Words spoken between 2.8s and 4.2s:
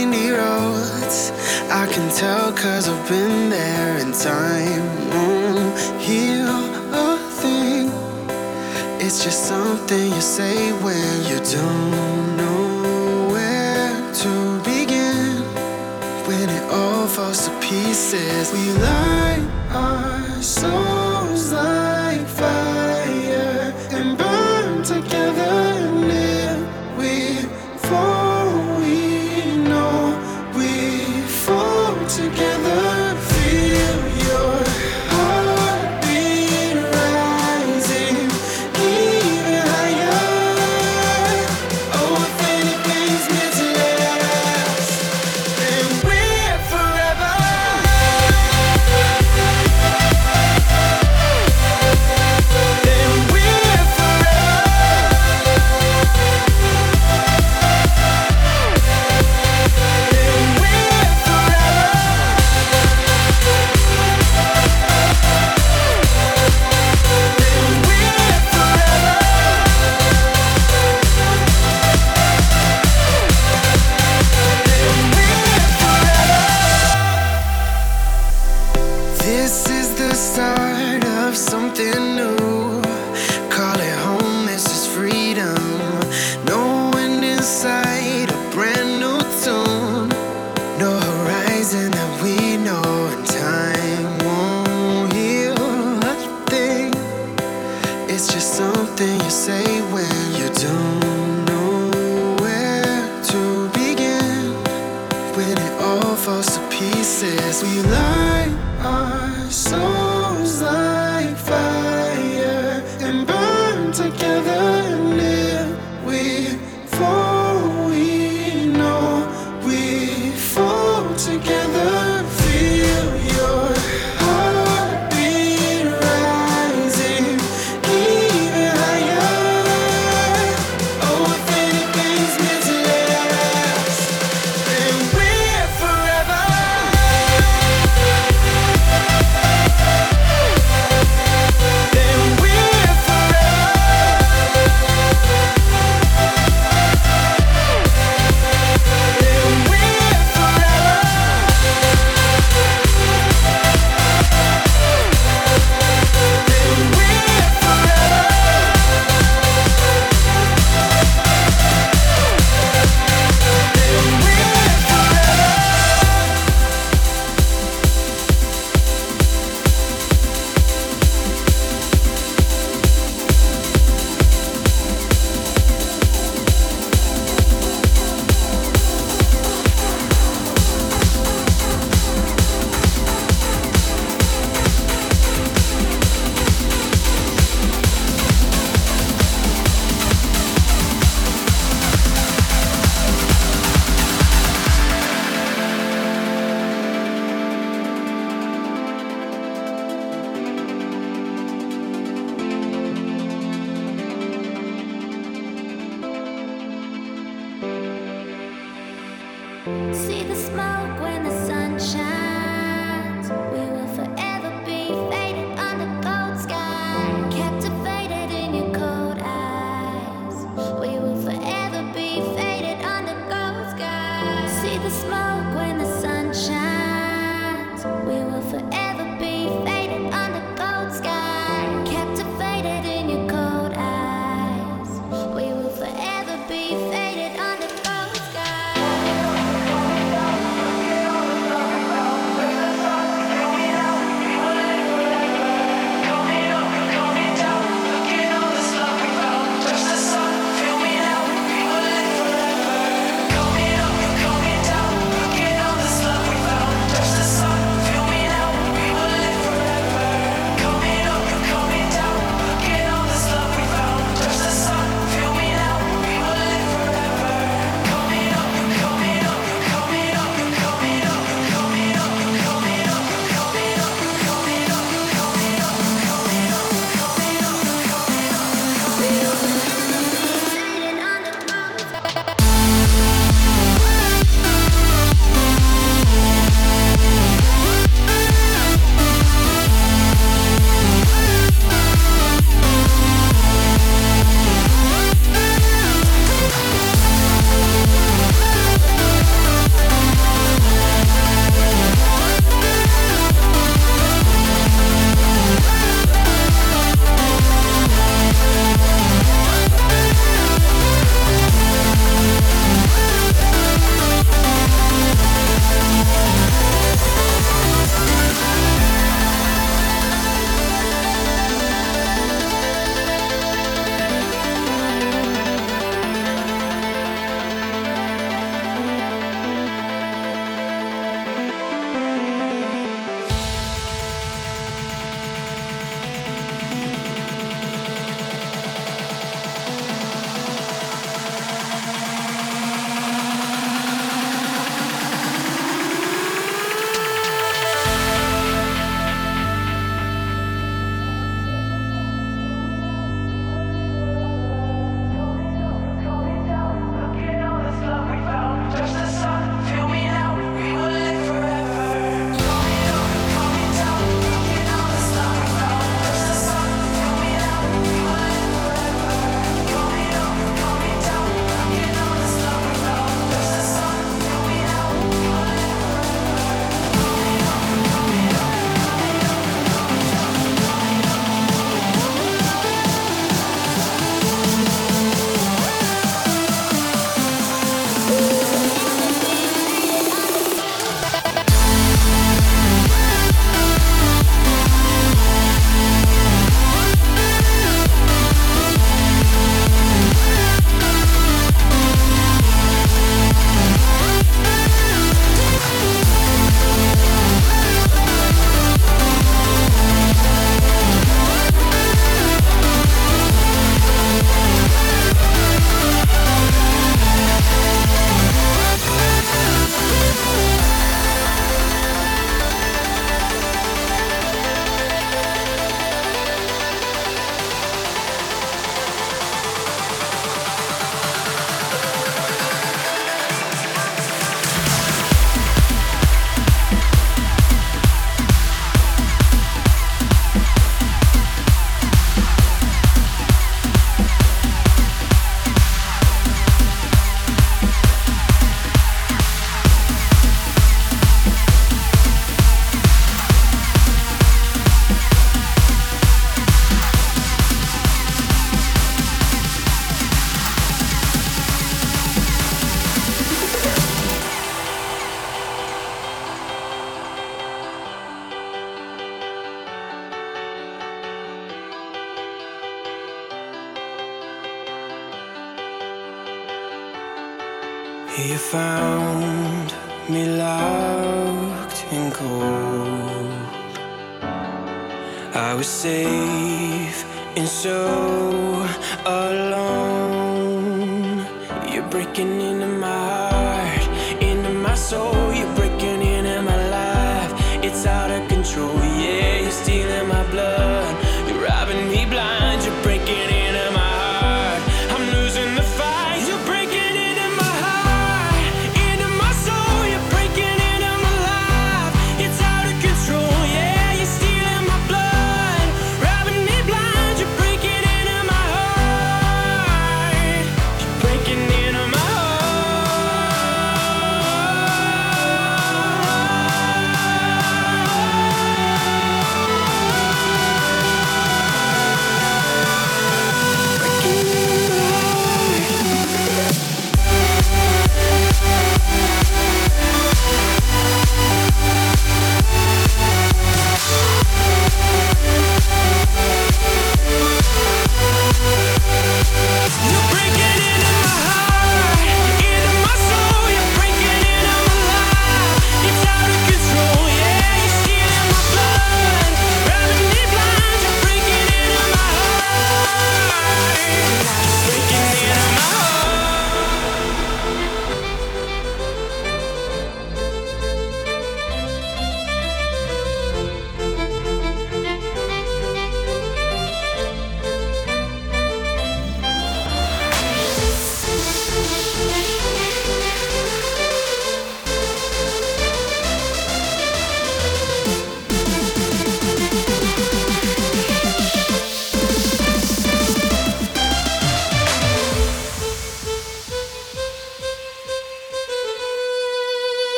I've been there and